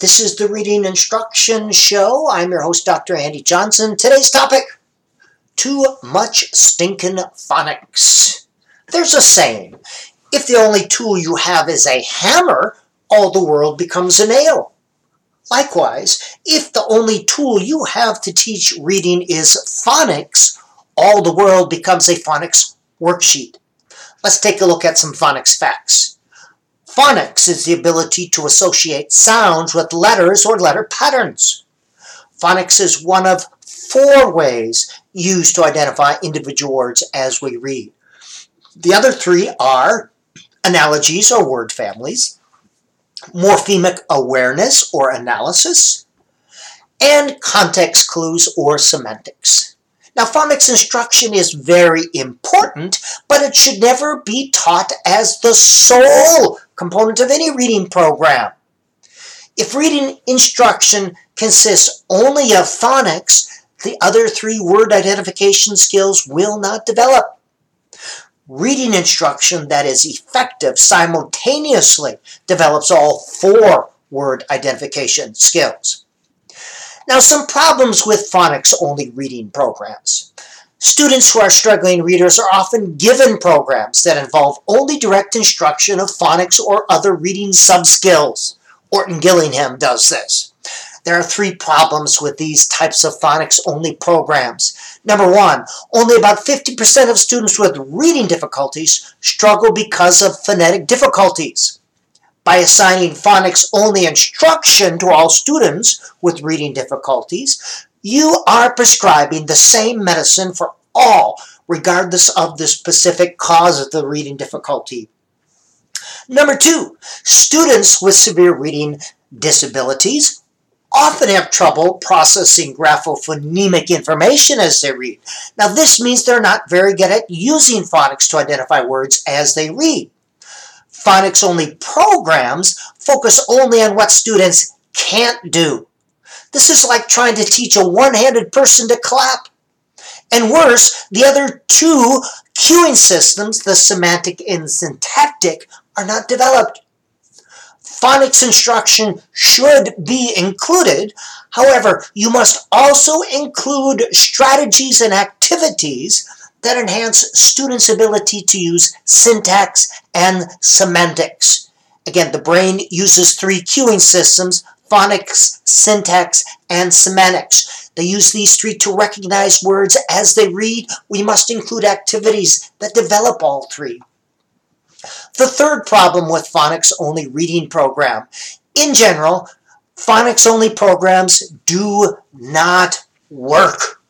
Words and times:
This 0.00 0.18
is 0.18 0.36
the 0.36 0.48
Reading 0.48 0.86
Instruction 0.86 1.70
Show. 1.72 2.26
I'm 2.30 2.52
your 2.52 2.62
host, 2.62 2.86
Dr. 2.86 3.14
Andy 3.14 3.42
Johnson. 3.42 3.98
Today's 3.98 4.30
topic 4.30 4.62
Too 5.56 5.98
much 6.02 6.50
stinking 6.54 7.18
phonics. 7.34 8.46
There's 8.90 9.12
a 9.12 9.20
saying 9.20 9.74
if 10.32 10.46
the 10.46 10.56
only 10.56 10.86
tool 10.86 11.18
you 11.18 11.36
have 11.36 11.68
is 11.68 11.86
a 11.86 12.02
hammer, 12.02 12.78
all 13.10 13.30
the 13.30 13.44
world 13.44 13.76
becomes 13.76 14.18
a 14.18 14.26
nail. 14.26 14.72
Likewise, 15.50 16.38
if 16.46 16.72
the 16.72 16.86
only 16.88 17.22
tool 17.24 17.60
you 17.60 17.84
have 17.84 18.22
to 18.22 18.32
teach 18.32 18.72
reading 18.80 19.20
is 19.28 19.54
phonics, 19.86 20.58
all 20.96 21.20
the 21.20 21.34
world 21.34 21.68
becomes 21.68 22.08
a 22.08 22.14
phonics 22.14 22.74
worksheet. 22.98 23.56
Let's 24.24 24.40
take 24.40 24.62
a 24.62 24.66
look 24.66 24.82
at 24.82 24.96
some 24.96 25.12
phonics 25.12 25.58
facts. 25.58 26.18
Phonics 26.96 27.48
is 27.48 27.64
the 27.64 27.72
ability 27.72 28.28
to 28.30 28.46
associate 28.46 29.12
sounds 29.12 29.74
with 29.74 29.92
letters 29.92 30.44
or 30.44 30.58
letter 30.58 30.88
patterns. 30.90 31.64
Phonics 32.36 32.80
is 32.80 33.04
one 33.04 33.26
of 33.26 33.44
four 33.64 34.32
ways 34.32 35.00
used 35.12 35.54
to 35.54 35.64
identify 35.64 36.14
individual 36.22 36.74
words 36.74 37.08
as 37.14 37.40
we 37.40 37.56
read. 37.56 37.92
The 38.74 38.92
other 38.92 39.12
three 39.12 39.52
are 39.60 40.10
analogies 40.64 41.30
or 41.30 41.48
word 41.48 41.70
families, 41.70 42.40
morphemic 43.28 43.98
awareness 44.10 44.92
or 44.92 45.10
analysis, 45.10 46.06
and 47.00 47.40
context 47.40 48.08
clues 48.08 48.52
or 48.56 48.78
semantics. 48.78 49.76
Now, 50.16 50.24
phonics 50.24 50.68
instruction 50.68 51.34
is 51.34 51.52
very 51.52 52.02
important, 52.14 52.98
but 53.28 53.42
it 53.42 53.54
should 53.54 53.80
never 53.80 54.22
be 54.22 54.50
taught 54.50 54.92
as 55.06 55.40
the 55.40 55.54
sole 55.54 56.58
component 56.80 57.20
of 57.20 57.30
any 57.30 57.54
reading 57.54 57.86
program. 57.86 58.52
If 59.54 59.74
reading 59.74 60.16
instruction 60.26 61.14
consists 61.36 62.06
only 62.08 62.54
of 62.54 62.64
phonics, 62.64 63.66
the 63.84 63.98
other 64.00 64.28
three 64.28 64.58
word 64.58 64.90
identification 64.90 65.76
skills 65.76 66.26
will 66.26 66.58
not 66.58 66.86
develop. 66.86 67.38
Reading 68.48 68.94
instruction 68.94 69.68
that 69.68 69.84
is 69.84 70.06
effective 70.06 70.78
simultaneously 70.78 72.14
develops 72.46 72.90
all 72.90 73.18
four 73.18 73.90
word 74.10 74.44
identification 74.50 75.34
skills. 75.34 76.06
Now, 77.06 77.18
some 77.18 77.46
problems 77.46 78.06
with 78.06 78.30
phonics-only 78.32 79.10
reading 79.10 79.50
programs. 79.50 80.32
Students 80.82 81.30
who 81.34 81.40
are 81.40 81.50
struggling 81.50 82.02
readers 82.02 82.38
are 82.38 82.48
often 82.54 82.96
given 82.96 83.36
programs 83.36 84.02
that 84.02 84.16
involve 84.16 84.60
only 84.66 84.98
direct 84.98 85.36
instruction 85.36 86.00
of 86.00 86.08
phonics 86.08 86.58
or 86.58 86.86
other 86.88 87.14
reading 87.14 87.50
subskills. 87.50 88.56
Orton 88.90 89.20
Gillingham 89.20 89.76
does 89.76 90.08
this. 90.08 90.54
There 91.04 91.16
are 91.16 91.22
three 91.22 91.54
problems 91.54 92.22
with 92.22 92.38
these 92.38 92.66
types 92.66 93.04
of 93.04 93.12
phonics-only 93.20 93.96
programs. 93.96 94.74
Number 95.04 95.30
one, 95.30 95.66
only 95.92 96.16
about 96.16 96.38
50% 96.38 97.10
of 97.10 97.18
students 97.18 97.58
with 97.58 97.76
reading 97.76 98.26
difficulties 98.26 99.14
struggle 99.20 99.72
because 99.72 100.22
of 100.22 100.42
phonetic 100.42 100.86
difficulties 100.86 101.78
by 102.42 102.56
assigning 102.56 103.10
phonics 103.10 103.68
only 103.74 104.06
instruction 104.06 104.98
to 104.98 105.10
all 105.10 105.28
students 105.28 106.12
with 106.22 106.42
reading 106.42 106.72
difficulties, 106.72 107.86
you 108.02 108.42
are 108.46 108.74
prescribing 108.74 109.46
the 109.46 109.54
same 109.54 110.02
medicine 110.02 110.52
for 110.52 110.74
all, 110.94 111.40
regardless 111.68 112.28
of 112.36 112.58
the 112.58 112.66
specific 112.66 113.38
cause 113.38 113.80
of 113.80 113.90
the 113.90 114.06
reading 114.06 114.36
difficulty. 114.36 115.08
Number 116.28 116.56
two, 116.56 116.96
students 117.00 118.00
with 118.00 118.14
severe 118.14 118.54
reading 118.54 119.00
disabilities 119.36 120.42
often 120.92 121.28
have 121.28 121.50
trouble 121.50 121.94
processing 121.94 122.74
graphophonemic 122.74 123.90
information 123.90 124.58
as 124.58 124.80
they 124.80 124.92
read. 124.92 125.20
Now, 125.56 125.68
this 125.68 126.00
means 126.00 126.24
they're 126.24 126.40
not 126.40 126.68
very 126.68 126.94
good 126.94 127.12
at 127.12 127.30
using 127.30 127.82
phonics 127.82 128.28
to 128.30 128.38
identify 128.38 128.82
words 128.82 129.22
as 129.26 129.54
they 129.54 129.70
read 129.70 130.10
phonics 131.00 131.42
only 131.42 131.74
programs 131.76 132.78
focus 132.98 133.44
only 133.48 133.82
on 133.82 133.94
what 133.94 134.10
students 134.10 134.76
can't 134.94 135.50
do. 135.50 135.86
This 136.52 136.70
is 136.70 136.86
like 136.86 137.08
trying 137.08 137.34
to 137.36 137.44
teach 137.44 137.76
a 137.76 137.88
one-handed 137.88 138.52
person 138.52 138.88
to 138.88 138.98
clap. 139.02 139.48
And 140.32 140.50
worse, 140.50 141.06
the 141.10 141.24
other 141.24 141.62
two 141.66 142.22
cueing 142.56 142.96
systems, 142.96 143.60
the 143.60 143.74
semantic 143.74 144.42
and 144.48 144.70
syntactic, 144.70 145.68
are 145.96 146.06
not 146.06 146.28
developed. 146.28 146.80
Phonics 147.82 148.42
instruction 148.42 149.20
should 149.32 149.94
be 150.02 150.32
included. 150.36 151.12
However, 151.50 152.04
you 152.14 152.30
must 152.30 152.66
also 152.72 153.20
include 153.22 154.14
strategies 154.14 155.00
and 155.00 155.12
activities 155.12 156.26
that 156.62 156.78
enhance 156.78 157.30
students' 157.34 157.88
ability 157.88 158.42
to 158.42 158.58
use 158.58 158.94
syntax 159.04 159.90
and 160.14 160.44
semantics. 160.60 161.70
Again, 162.06 162.32
the 162.32 162.40
brain 162.40 162.80
uses 162.90 163.34
three 163.34 163.60
cueing 163.60 164.00
systems, 164.00 164.64
phonics, 164.90 165.60
syntax, 165.64 166.44
and 166.68 166.92
semantics. 166.92 167.90
They 167.94 168.04
use 168.04 168.32
these 168.32 168.56
three 168.56 168.74
to 168.78 168.96
recognize 168.96 169.62
words 169.62 169.96
as 170.10 170.34
they 170.34 170.48
read. 170.48 170.88
We 171.08 171.22
must 171.22 171.50
include 171.50 171.84
activities 171.84 172.72
that 172.78 172.94
develop 172.94 173.42
all 173.42 173.68
three. 173.70 174.00
The 175.38 175.46
third 175.46 175.86
problem 175.86 176.30
with 176.30 176.50
phonics-only 176.52 177.28
reading 177.28 177.68
program. 177.68 178.28
In 178.74 178.94
general, 178.94 179.48
phonics-only 179.96 180.74
programs 180.74 181.48
do 181.66 182.16
not 182.32 183.04
work 183.30 184.00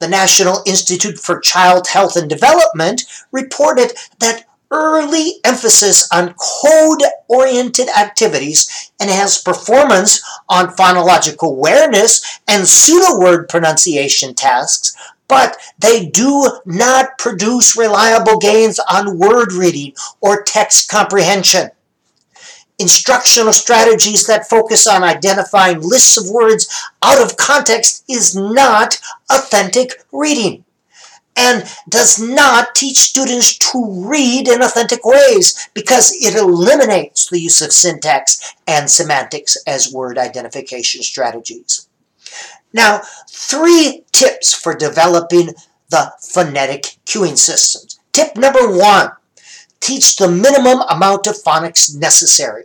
the 0.00 0.08
National 0.08 0.62
Institute 0.66 1.18
for 1.18 1.38
Child 1.38 1.86
Health 1.86 2.16
and 2.16 2.28
Development 2.28 3.02
reported 3.32 3.92
that 4.18 4.44
early 4.70 5.34
emphasis 5.44 6.08
on 6.12 6.34
code-oriented 6.34 7.88
activities 7.98 8.92
enhance 9.00 9.42
performance 9.42 10.22
on 10.48 10.68
phonological 10.68 11.48
awareness 11.48 12.40
and 12.46 12.66
pseudo-word 12.66 13.48
pronunciation 13.48 14.34
tasks, 14.34 14.96
but 15.28 15.56
they 15.78 16.06
do 16.06 16.60
not 16.64 17.18
produce 17.18 17.76
reliable 17.76 18.38
gains 18.38 18.78
on 18.92 19.18
word 19.18 19.52
reading 19.52 19.92
or 20.20 20.42
text 20.42 20.88
comprehension. 20.88 21.70
Instructional 22.78 23.52
strategies 23.52 24.26
that 24.26 24.48
focus 24.48 24.86
on 24.86 25.02
identifying 25.02 25.80
lists 25.80 26.16
of 26.16 26.30
words 26.30 26.66
out 27.02 27.22
of 27.22 27.36
context 27.36 28.04
is 28.08 28.34
not 28.34 28.98
authentic 29.30 30.02
reading 30.12 30.64
and 31.40 31.64
does 31.88 32.20
not 32.20 32.74
teach 32.74 32.98
students 32.98 33.56
to 33.56 34.06
read 34.06 34.46
in 34.46 34.62
authentic 34.62 35.04
ways 35.04 35.70
because 35.72 36.12
it 36.14 36.34
eliminates 36.34 37.30
the 37.30 37.40
use 37.40 37.62
of 37.62 37.72
syntax 37.72 38.54
and 38.66 38.90
semantics 38.90 39.56
as 39.66 39.92
word 39.92 40.18
identification 40.18 41.02
strategies. 41.02 41.88
Now, 42.74 43.00
three 43.28 44.04
tips 44.12 44.52
for 44.52 44.74
developing 44.74 45.54
the 45.88 46.12
phonetic 46.20 46.98
cueing 47.06 47.38
systems. 47.38 47.98
Tip 48.12 48.36
number 48.36 48.76
one, 48.76 49.10
teach 49.80 50.16
the 50.16 50.30
minimum 50.30 50.80
amount 50.90 51.26
of 51.26 51.42
phonics 51.42 51.96
necessary. 51.96 52.64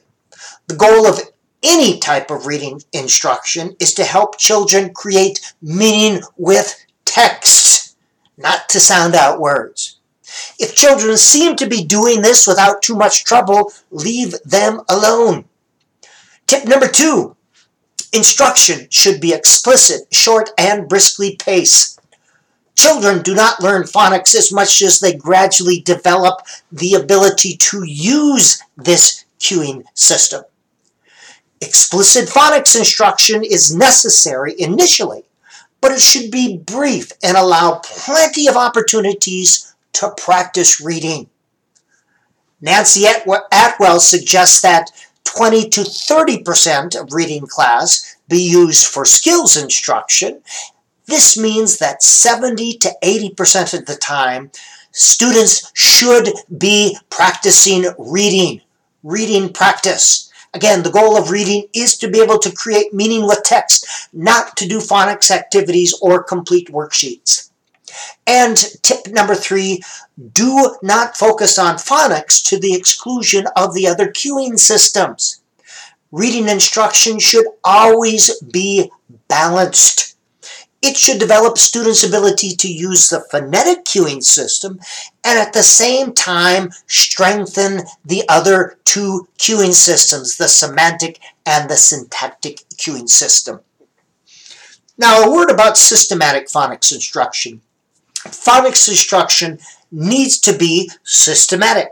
The 0.68 0.75
goal 0.75 1.08
of 1.08 1.22
any 1.64 1.97
type 2.00 2.30
of 2.30 2.46
reading 2.46 2.81
instruction 2.91 3.75
is 3.80 3.94
to 3.96 4.03
help 4.03 4.38
children 4.38 4.94
create 4.94 5.53
meaning 5.62 6.22
with 6.38 6.85
text, 7.06 7.84
not 8.38 8.69
to 8.69 8.79
sound 8.79 9.16
out 9.16 9.40
words. 9.40 9.97
If 10.59 10.75
children 10.75 11.18
seem 11.18 11.56
to 11.57 11.68
be 11.68 11.84
doing 11.84 12.22
this 12.22 12.47
without 12.47 12.81
too 12.81 12.96
much 12.96 13.23
trouble, 13.23 13.72
leave 13.91 14.35
them 14.44 14.81
alone. 14.90 15.46
Tip 16.47 16.66
number 16.66 16.88
two, 16.88 17.35
instruction 18.14 18.87
should 18.90 19.22
be 19.22 19.34
explicit, 19.34 20.08
short, 20.11 20.49
and 20.58 20.90
briskly 20.90 21.35
paced. 21.35 21.99
Children 22.76 23.22
do 23.22 23.34
not 23.34 23.61
learn 23.61 23.84
phonics 23.84 24.35
as 24.35 24.52
much 24.52 24.81
as 24.81 24.99
they 24.99 25.14
gradually 25.14 25.79
develop 25.79 26.41
the 26.72 26.93
ability 26.93 27.55
to 27.58 27.84
use 27.84 28.61
this 28.76 29.26
cueing 29.40 29.84
system. 29.93 30.43
Explicit 31.61 32.28
phonics 32.28 32.78
instruction 32.78 33.43
is 33.43 33.73
necessary 33.73 34.53
initially, 34.59 35.23
but 35.82 35.92
it 35.92 36.02
should 36.02 36.32
be 36.32 36.58
brief 36.58 37.12
and 37.24 37.38
allow 37.38 37.82
plenty 37.84 38.48
of 38.48 38.56
opportunities 38.56 39.76
to 39.94 40.14
practice 40.18 40.82
reading. 40.82 41.30
Nancy 42.62 43.06
Atwell 43.06 44.00
suggests 44.00 44.62
that 44.62 44.92
20 45.26 45.70
to 45.70 45.82
30% 45.82 47.00
of 47.00 47.14
reading 47.14 47.46
class 47.46 48.16
be 48.28 48.42
used 48.42 48.88
for 48.88 49.06
skills 49.06 49.58
instruction. 49.58 50.42
This 51.06 51.38
means 51.38 51.78
that 51.78 52.02
70 52.02 52.78
to 52.80 52.92
80% 53.04 53.78
of 53.78 53.86
the 53.86 53.96
time, 53.96 54.52
students 54.92 55.72
should 55.76 56.30
be 56.58 56.98
practicing 57.10 57.86
reading, 58.00 58.62
reading 59.04 59.54
practice 59.54 60.32
Again, 60.55 60.84
the 60.84 60.90
goal 60.90 61.17
of 61.17 61.31
reading 61.31 61.67
is 61.73 61.97
to 61.97 62.09
be 62.09 62.22
able 62.22 62.40
to 62.40 62.55
create 62.55 62.93
meaning 62.93 63.28
with 63.28 63.43
text, 63.43 63.85
not 64.13 64.55
to 64.55 64.66
do 64.66 64.79
phonics 64.79 65.29
activities 65.29 65.93
or 66.02 66.23
complete 66.23 66.69
worksheets. 66.69 67.52
And 68.25 68.55
tip 68.81 69.07
number 69.07 69.35
three, 69.35 69.84
do 70.31 70.78
not 70.81 71.17
focus 71.17 71.59
on 71.59 71.75
phonics 71.75 72.41
to 72.46 72.57
the 72.57 72.73
exclusion 72.73 73.47
of 73.57 73.73
the 73.73 73.85
other 73.85 74.07
cueing 74.07 74.57
systems. 74.57 75.41
Reading 76.13 76.47
instruction 76.47 77.19
should 77.19 77.47
always 77.66 78.41
be 78.41 78.90
balanced. 79.28 80.15
It 80.87 80.97
should 80.97 81.17
develop 81.17 81.58
students' 81.58 82.03
ability 82.03 82.55
to 82.58 82.72
use 82.72 83.09
the 83.09 83.26
phonetic 83.32 83.85
cueing 83.85 84.23
system 84.23 84.79
and 85.23 85.40
at 85.40 85.52
the 85.52 85.64
same 85.64 86.14
time 86.14 86.70
strengthen 86.85 87.82
the 88.05 88.23
other 88.29 88.78
two 88.85 89.28
cueing 89.40 89.73
systems, 89.73 90.37
the 90.37 90.47
semantic 90.47 91.20
and 91.43 91.67
the 91.67 91.76
syntactic 91.76 92.58
cueing 92.78 93.09
system. 93.09 93.61
Now, 94.96 95.23
a 95.23 95.32
word 95.32 95.49
about 95.49 95.76
systematic 95.76 96.49
phonics 96.49 96.93
instruction. 96.93 97.61
Phonics 98.17 98.88
instruction 98.88 99.58
needs 99.91 100.38
to 100.41 100.55
be 100.55 100.91
systematic. 101.03 101.90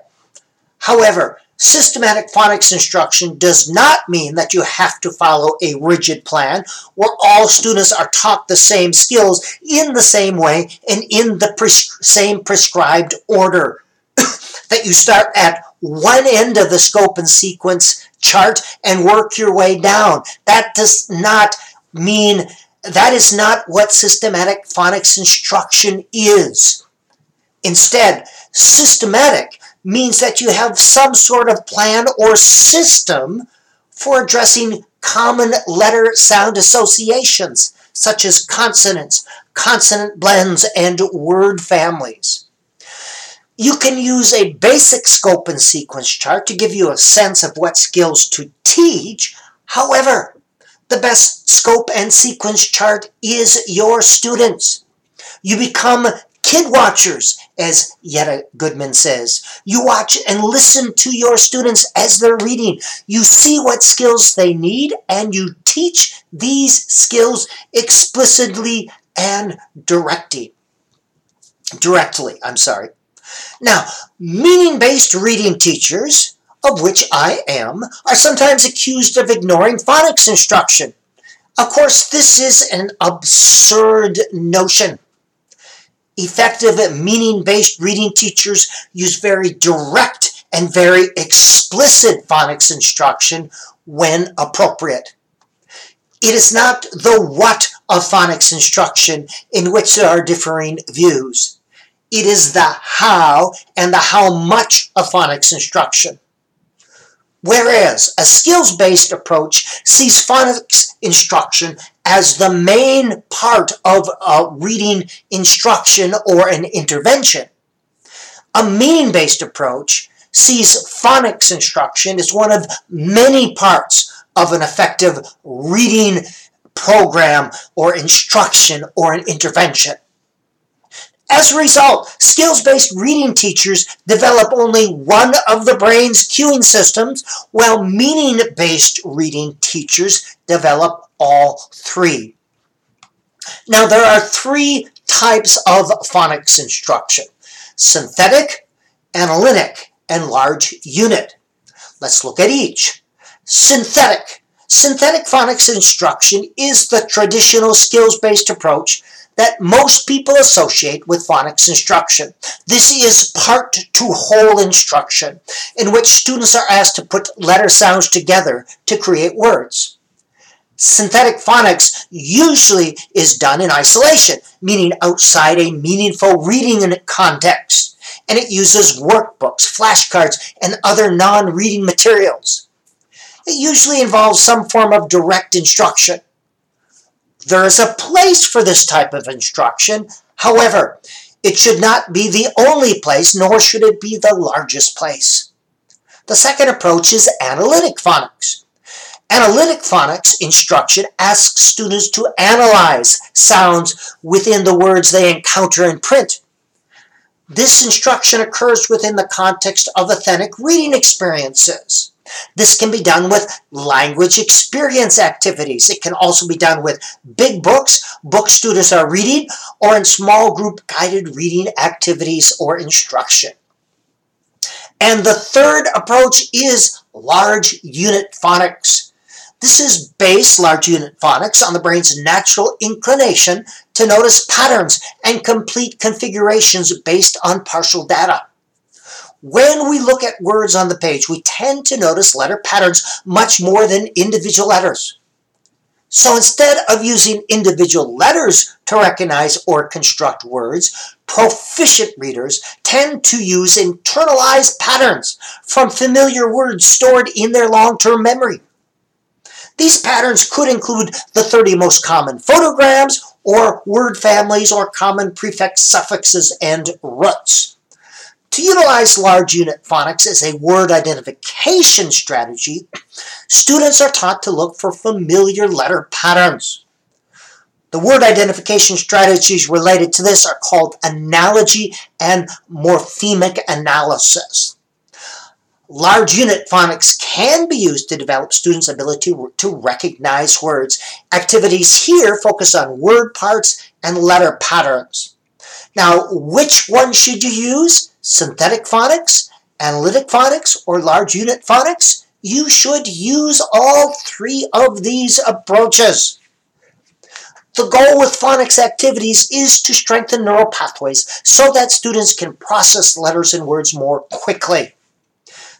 However, 0.77 1.41
Systematic 1.63 2.27
phonics 2.27 2.73
instruction 2.73 3.37
does 3.37 3.71
not 3.71 3.99
mean 4.09 4.35
that 4.35 4.53
you 4.53 4.63
have 4.63 4.99
to 4.99 5.09
follow 5.09 5.55
a 5.61 5.75
rigid 5.79 6.25
plan 6.25 6.65
where 6.95 7.15
all 7.23 7.47
students 7.47 7.93
are 7.93 8.09
taught 8.09 8.49
the 8.49 8.55
same 8.57 8.91
skills 8.91 9.57
in 9.61 9.93
the 9.93 10.01
same 10.01 10.35
way 10.35 10.67
and 10.89 11.05
in 11.09 11.37
the 11.37 11.53
pres 11.55 11.97
same 12.01 12.43
prescribed 12.43 13.15
order. 13.29 13.81
that 14.17 14.81
you 14.83 14.91
start 14.91 15.27
at 15.37 15.63
one 15.79 16.25
end 16.27 16.57
of 16.57 16.69
the 16.69 16.77
scope 16.77 17.17
and 17.17 17.29
sequence 17.29 18.09
chart 18.19 18.59
and 18.83 19.05
work 19.05 19.37
your 19.37 19.55
way 19.55 19.79
down. 19.79 20.23
That 20.43 20.75
does 20.75 21.09
not 21.09 21.55
mean, 21.93 22.45
that 22.83 23.13
is 23.13 23.33
not 23.33 23.63
what 23.67 23.93
systematic 23.93 24.65
phonics 24.65 25.17
instruction 25.17 26.03
is. 26.11 26.85
Instead, 27.63 28.25
systematic 28.51 29.61
means 29.83 30.19
that 30.19 30.41
you 30.41 30.51
have 30.51 30.77
some 30.77 31.13
sort 31.13 31.49
of 31.49 31.65
plan 31.65 32.05
or 32.17 32.35
system 32.35 33.43
for 33.91 34.23
addressing 34.23 34.83
common 35.01 35.51
letter 35.67 36.11
sound 36.13 36.57
associations, 36.57 37.73
such 37.91 38.25
as 38.25 38.45
consonants, 38.45 39.25
consonant 39.53 40.19
blends, 40.19 40.65
and 40.75 40.99
word 41.11 41.61
families. 41.61 42.45
You 43.57 43.77
can 43.77 43.97
use 43.99 44.33
a 44.33 44.53
basic 44.53 45.05
scope 45.05 45.47
and 45.47 45.61
sequence 45.61 46.09
chart 46.09 46.47
to 46.47 46.55
give 46.55 46.73
you 46.73 46.89
a 46.89 46.97
sense 46.97 47.43
of 47.43 47.55
what 47.55 47.77
skills 47.77 48.27
to 48.29 48.51
teach. 48.63 49.35
However, 49.65 50.35
the 50.89 50.99
best 50.99 51.49
scope 51.49 51.89
and 51.95 52.11
sequence 52.11 52.65
chart 52.65 53.11
is 53.21 53.63
your 53.67 54.01
students. 54.01 54.85
You 55.43 55.57
become 55.57 56.07
kid 56.41 56.71
watchers, 56.71 57.37
as 57.57 57.95
Yetta 58.01 58.45
Goodman 58.57 58.93
says. 58.93 59.61
You 59.65 59.85
watch 59.85 60.17
and 60.27 60.43
listen 60.43 60.93
to 60.95 61.15
your 61.15 61.37
students 61.37 61.91
as 61.95 62.19
they're 62.19 62.37
reading. 62.37 62.79
You 63.07 63.23
see 63.23 63.59
what 63.59 63.83
skills 63.83 64.35
they 64.35 64.53
need, 64.53 64.93
and 65.07 65.35
you 65.35 65.55
teach 65.65 66.23
these 66.31 66.85
skills 66.85 67.47
explicitly 67.73 68.89
and 69.17 69.57
directly. 69.85 70.53
Directly, 71.79 72.35
I'm 72.43 72.57
sorry. 72.57 72.89
Now, 73.61 73.85
meaning-based 74.19 75.13
reading 75.13 75.57
teachers, 75.57 76.37
of 76.63 76.81
which 76.81 77.05
I 77.11 77.41
am, 77.47 77.83
are 78.07 78.15
sometimes 78.15 78.65
accused 78.65 79.17
of 79.17 79.29
ignoring 79.29 79.77
phonics 79.77 80.27
instruction. 80.27 80.93
Of 81.57 81.69
course, 81.69 82.09
this 82.09 82.39
is 82.39 82.67
an 82.71 82.89
absurd 82.99 84.19
notion. 84.31 84.97
Effective 86.15 86.77
meaning-based 86.99 87.81
reading 87.81 88.11
teachers 88.15 88.69
use 88.93 89.19
very 89.19 89.49
direct 89.49 90.45
and 90.53 90.71
very 90.71 91.07
explicit 91.17 92.27
phonics 92.27 92.71
instruction 92.71 93.49
when 93.85 94.33
appropriate. 94.37 95.15
It 96.21 96.35
is 96.35 96.53
not 96.53 96.83
the 96.83 97.19
what 97.19 97.69
of 97.89 98.03
phonics 98.03 98.53
instruction 98.53 99.27
in 99.51 99.71
which 99.73 99.95
there 99.95 100.07
are 100.07 100.23
differing 100.23 100.79
views. 100.89 101.59
It 102.11 102.25
is 102.27 102.53
the 102.53 102.75
how 102.79 103.53
and 103.75 103.91
the 103.91 103.97
how 103.97 104.33
much 104.35 104.91
of 104.95 105.09
phonics 105.09 105.51
instruction. 105.51 106.19
Whereas 107.41 108.13
a 108.17 108.23
skills-based 108.23 109.11
approach 109.11 109.65
sees 109.83 110.25
phonics 110.25 110.93
instruction 111.01 111.77
as 112.05 112.37
the 112.37 112.53
main 112.53 113.23
part 113.29 113.71
of 113.85 114.09
a 114.25 114.47
reading 114.51 115.09
instruction 115.31 116.13
or 116.25 116.49
an 116.49 116.65
intervention. 116.65 117.47
A 118.55 118.69
meaning-based 118.69 119.41
approach 119.41 120.09
sees 120.31 120.83
phonics 120.83 121.51
instruction 121.51 122.19
as 122.19 122.33
one 122.33 122.51
of 122.51 122.65
many 122.89 123.55
parts 123.55 124.23
of 124.35 124.51
an 124.51 124.61
effective 124.61 125.19
reading 125.43 126.23
program 126.75 127.51
or 127.75 127.95
instruction 127.95 128.83
or 128.95 129.13
an 129.13 129.23
intervention. 129.27 129.95
As 131.35 131.51
a 131.51 131.57
result, 131.57 132.15
skills-based 132.19 132.93
reading 132.95 133.33
teachers 133.33 133.97
develop 134.05 134.53
only 134.53 134.85
one 134.85 135.33
of 135.49 135.65
the 135.65 135.75
brain's 135.75 136.27
cueing 136.27 136.63
systems, 136.63 137.23
while 137.49 137.83
meaning-based 137.83 139.01
reading 139.03 139.57
teachers 139.59 140.37
develop 140.45 141.05
all 141.19 141.69
three. 141.73 142.35
Now, 143.67 143.87
there 143.87 144.05
are 144.05 144.19
three 144.19 144.89
types 145.07 145.57
of 145.65 145.87
phonics 146.05 146.59
instruction. 146.59 147.25
Synthetic, 147.77 148.67
analytic, 149.15 149.91
and 150.07 150.27
large 150.27 150.75
unit. 150.83 151.35
Let's 151.99 152.23
look 152.23 152.39
at 152.39 152.51
each. 152.51 153.03
Synthetic. 153.43 154.43
Synthetic 154.67 155.25
phonics 155.25 155.73
instruction 155.73 156.43
is 156.57 156.89
the 156.89 157.07
traditional 157.09 157.73
skills-based 157.73 158.51
approach 158.51 159.01
that 159.35 159.61
most 159.61 160.07
people 160.07 160.35
associate 160.35 161.07
with 161.07 161.27
phonics 161.27 161.67
instruction. 161.67 162.33
This 162.67 162.91
is 162.91 163.31
part 163.35 163.73
to 163.73 164.05
whole 164.09 164.59
instruction, 164.59 165.39
in 165.77 165.91
which 165.91 166.07
students 166.07 166.55
are 166.55 166.69
asked 166.69 166.95
to 166.97 167.05
put 167.05 167.29
letter 167.37 167.69
sounds 167.69 168.09
together 168.09 168.65
to 168.85 168.97
create 168.97 169.35
words. 169.35 169.97
Synthetic 170.75 171.35
phonics 171.35 172.07
usually 172.09 172.97
is 173.15 173.37
done 173.37 173.61
in 173.61 173.71
isolation, 173.71 174.39
meaning 174.61 174.91
outside 175.01 175.59
a 175.59 175.71
meaningful 175.71 176.43
reading 176.43 176.93
context, 177.05 177.97
and 178.27 178.37
it 178.37 178.51
uses 178.51 178.99
workbooks, 178.99 179.61
flashcards, 179.61 180.53
and 180.61 180.79
other 180.83 181.11
non-reading 181.11 181.85
materials. 181.85 182.67
It 183.45 183.59
usually 183.59 184.01
involves 184.01 184.41
some 184.41 184.67
form 184.67 184.93
of 184.93 185.09
direct 185.09 185.55
instruction. 185.55 186.21
There 187.47 187.65
is 187.65 187.79
a 187.79 187.95
place 187.97 188.45
for 188.45 188.63
this 188.63 188.85
type 188.85 189.13
of 189.13 189.27
instruction. 189.27 190.07
However, 190.37 190.99
it 191.43 191.57
should 191.57 191.81
not 191.81 192.13
be 192.13 192.29
the 192.29 192.47
only 192.57 192.99
place, 192.99 193.35
nor 193.35 193.59
should 193.59 193.83
it 193.83 193.99
be 193.99 194.17
the 194.17 194.33
largest 194.33 194.97
place. 194.97 195.51
The 196.27 196.35
second 196.35 196.69
approach 196.69 197.11
is 197.11 197.29
analytic 197.41 197.97
phonics. 197.97 198.63
Analytic 199.29 199.79
phonics 199.79 200.35
instruction 200.39 201.05
asks 201.19 201.61
students 201.61 202.09
to 202.11 202.33
analyze 202.37 203.19
sounds 203.33 204.15
within 204.23 204.63
the 204.63 204.77
words 204.77 205.11
they 205.11 205.35
encounter 205.35 205.83
in 205.83 205.99
print. 205.99 206.39
This 207.49 207.83
instruction 207.83 208.39
occurs 208.39 208.87
within 208.89 209.17
the 209.17 209.27
context 209.29 209.89
of 209.97 210.09
authentic 210.09 210.57
reading 210.57 210.93
experiences. 210.93 212.12
This 212.55 212.77
can 212.77 212.91
be 212.91 213.01
done 213.01 213.29
with 213.29 213.61
language 213.71 214.37
experience 214.39 215.19
activities. 215.19 215.89
It 215.89 216.01
can 216.01 216.13
also 216.13 216.47
be 216.47 216.57
done 216.57 216.83
with 216.83 217.01
big 217.35 217.61
books, 217.61 218.17
books 218.23 218.53
students 218.53 218.93
are 218.93 219.09
reading, 219.09 219.47
or 219.79 219.95
in 219.95 220.05
small 220.05 220.55
group 220.55 220.85
guided 220.87 221.35
reading 221.35 221.73
activities 221.81 222.55
or 222.59 222.77
instruction. 222.77 223.51
And 225.01 225.25
the 225.25 225.33
third 225.33 225.87
approach 225.95 226.43
is 226.53 227.03
large 227.13 227.79
unit 227.83 228.37
phonics. 228.41 229.11
This 229.59 229.79
is 229.79 230.09
based, 230.17 230.59
large 230.59 230.87
unit 230.87 231.19
phonics, 231.19 231.65
on 231.65 231.73
the 231.73 231.79
brain's 231.79 232.21
natural 232.21 232.77
inclination 232.81 233.65
to 233.93 234.07
notice 234.07 234.45
patterns 234.45 235.01
and 235.25 235.43
complete 235.43 235.99
configurations 235.99 236.97
based 237.01 237.37
on 237.43 237.63
partial 237.63 238.05
data. 238.05 238.43
When 239.43 239.89
we 239.89 239.99
look 239.99 240.23
at 240.23 240.39
words 240.39 240.73
on 240.73 240.87
the 240.87 240.97
page, 240.97 241.27
we 241.27 241.41
tend 241.41 241.85
to 241.87 241.99
notice 241.99 242.33
letter 242.33 242.61
patterns 242.63 243.03
much 243.25 243.61
more 243.61 243.89
than 243.89 244.07
individual 244.15 244.69
letters. 244.69 245.19
So 246.07 246.37
instead 246.37 246.77
of 246.87 247.03
using 247.03 247.43
individual 247.49 248.15
letters 248.15 248.77
to 248.85 248.95
recognize 248.95 249.61
or 249.67 249.89
construct 249.89 250.45
words, 250.45 251.17
proficient 251.27 252.11
readers 252.17 252.61
tend 252.83 253.25
to 253.25 253.43
use 253.43 253.75
internalized 253.75 254.79
patterns 254.79 255.37
from 255.67 255.89
familiar 255.89 256.49
words 256.49 256.85
stored 256.85 257.29
in 257.35 257.51
their 257.51 257.67
long-term 257.67 258.23
memory. 258.23 258.61
These 259.77 259.99
patterns 259.99 260.49
could 260.49 260.69
include 260.69 261.15
the 261.33 261.43
30 261.43 261.75
most 261.75 262.05
common 262.05 262.37
phonograms 262.37 263.19
or 263.43 263.83
word 263.85 264.15
families 264.15 264.71
or 264.71 264.89
common 264.89 265.33
prefix 265.33 265.81
suffixes 265.81 266.57
and 266.61 266.91
roots. 267.01 267.75
To 268.53 268.61
utilize 268.61 269.17
large 269.17 269.55
unit 269.55 269.83
phonics 269.83 270.27
as 270.27 270.43
a 270.43 270.55
word 270.57 270.91
identification 270.91 272.11
strategy, 272.11 272.87
students 273.47 273.99
are 273.99 274.11
taught 274.11 274.43
to 274.43 274.51
look 274.51 274.77
for 274.77 274.91
familiar 274.91 275.67
letter 275.67 276.07
patterns. 276.11 276.85
The 277.89 277.97
word 277.97 278.21
identification 278.21 278.95
strategies 278.95 279.69
related 279.69 280.13
to 280.13 280.21
this 280.21 280.45
are 280.45 280.59
called 280.61 280.97
analogy 281.03 281.95
and 282.19 282.47
morphemic 282.71 283.57
analysis. 283.67 284.77
Large 285.89 286.35
unit 286.35 286.67
phonics 286.71 287.19
can 287.19 287.67
be 287.67 287.77
used 287.77 288.07
to 288.09 288.17
develop 288.17 288.53
students' 288.53 288.87
ability 288.87 289.33
to 289.57 289.75
recognize 289.75 290.61
words. 290.61 291.01
Activities 291.33 292.05
here 292.05 292.37
focus 292.37 292.75
on 292.75 292.99
word 292.99 293.33
parts 293.33 293.91
and 294.03 294.19
letter 294.19 294.59
patterns. 294.61 295.32
Now, 295.95 296.27
which 296.31 296.87
one 296.87 297.13
should 297.13 297.43
you 297.43 297.51
use? 297.51 298.13
synthetic 298.23 298.85
phonics, 298.85 299.49
analytic 299.79 300.27
phonics, 300.27 300.81
or 300.87 300.99
large 300.99 301.35
unit 301.35 301.63
phonics, 301.63 302.25
you 302.41 302.69
should 302.69 303.07
use 303.07 303.61
all 303.73 304.15
three 304.25 304.67
of 304.73 305.03
these 305.03 305.39
approaches. 305.45 306.39
The 307.75 307.87
goal 307.87 308.19
with 308.19 308.39
phonics 308.39 308.79
activities 308.79 309.49
is 309.51 309.81
to 309.83 309.93
strengthen 309.93 310.45
neural 310.45 310.67
pathways 310.67 311.41
so 311.43 311.71
that 311.73 311.91
students 311.91 312.33
can 312.33 312.53
process 312.53 313.17
letters 313.17 313.53
and 313.53 313.65
words 313.65 313.93
more 313.93 314.21
quickly. 314.31 314.95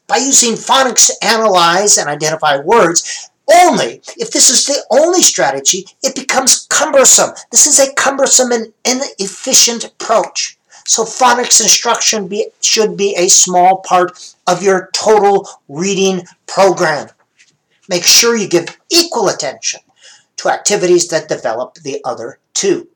By 0.08 0.18
using 0.18 0.54
phonics 0.54 1.08
to 1.08 1.26
analyze 1.26 1.98
and 1.98 2.10
identify 2.10 2.58
words, 2.58 3.30
only 3.62 4.02
if 4.18 4.32
this 4.32 4.50
is 4.50 4.66
the 4.66 4.84
only 4.92 5.22
strategy, 5.22 5.86
it 6.04 6.16
becomes 6.16 6.66
cumbersome. 6.70 7.32
This 7.52 7.68
is 7.68 7.80
a 7.80 7.94
cumbersome 7.94 8.52
and 8.52 8.74
inefficient 8.86 9.86
approach. 9.86 10.58
So 10.86 11.04
phonics 11.04 11.62
instruction 11.62 12.28
be, 12.28 12.48
should 12.62 12.98
be 12.98 13.16
a 13.16 13.30
small 13.30 13.78
part 13.78 14.36
of 14.48 14.62
your 14.62 14.90
total 14.94 15.48
reading 15.70 16.24
program. 16.48 17.10
Make 17.88 18.04
sure 18.04 18.36
you 18.36 18.48
give 18.48 18.78
equal 18.90 19.30
attention 19.30 19.82
to 20.38 20.50
activities 20.50 21.08
that 21.10 21.30
develop 21.30 21.76
the 21.76 22.02
other 22.04 22.40
two. 22.54 22.88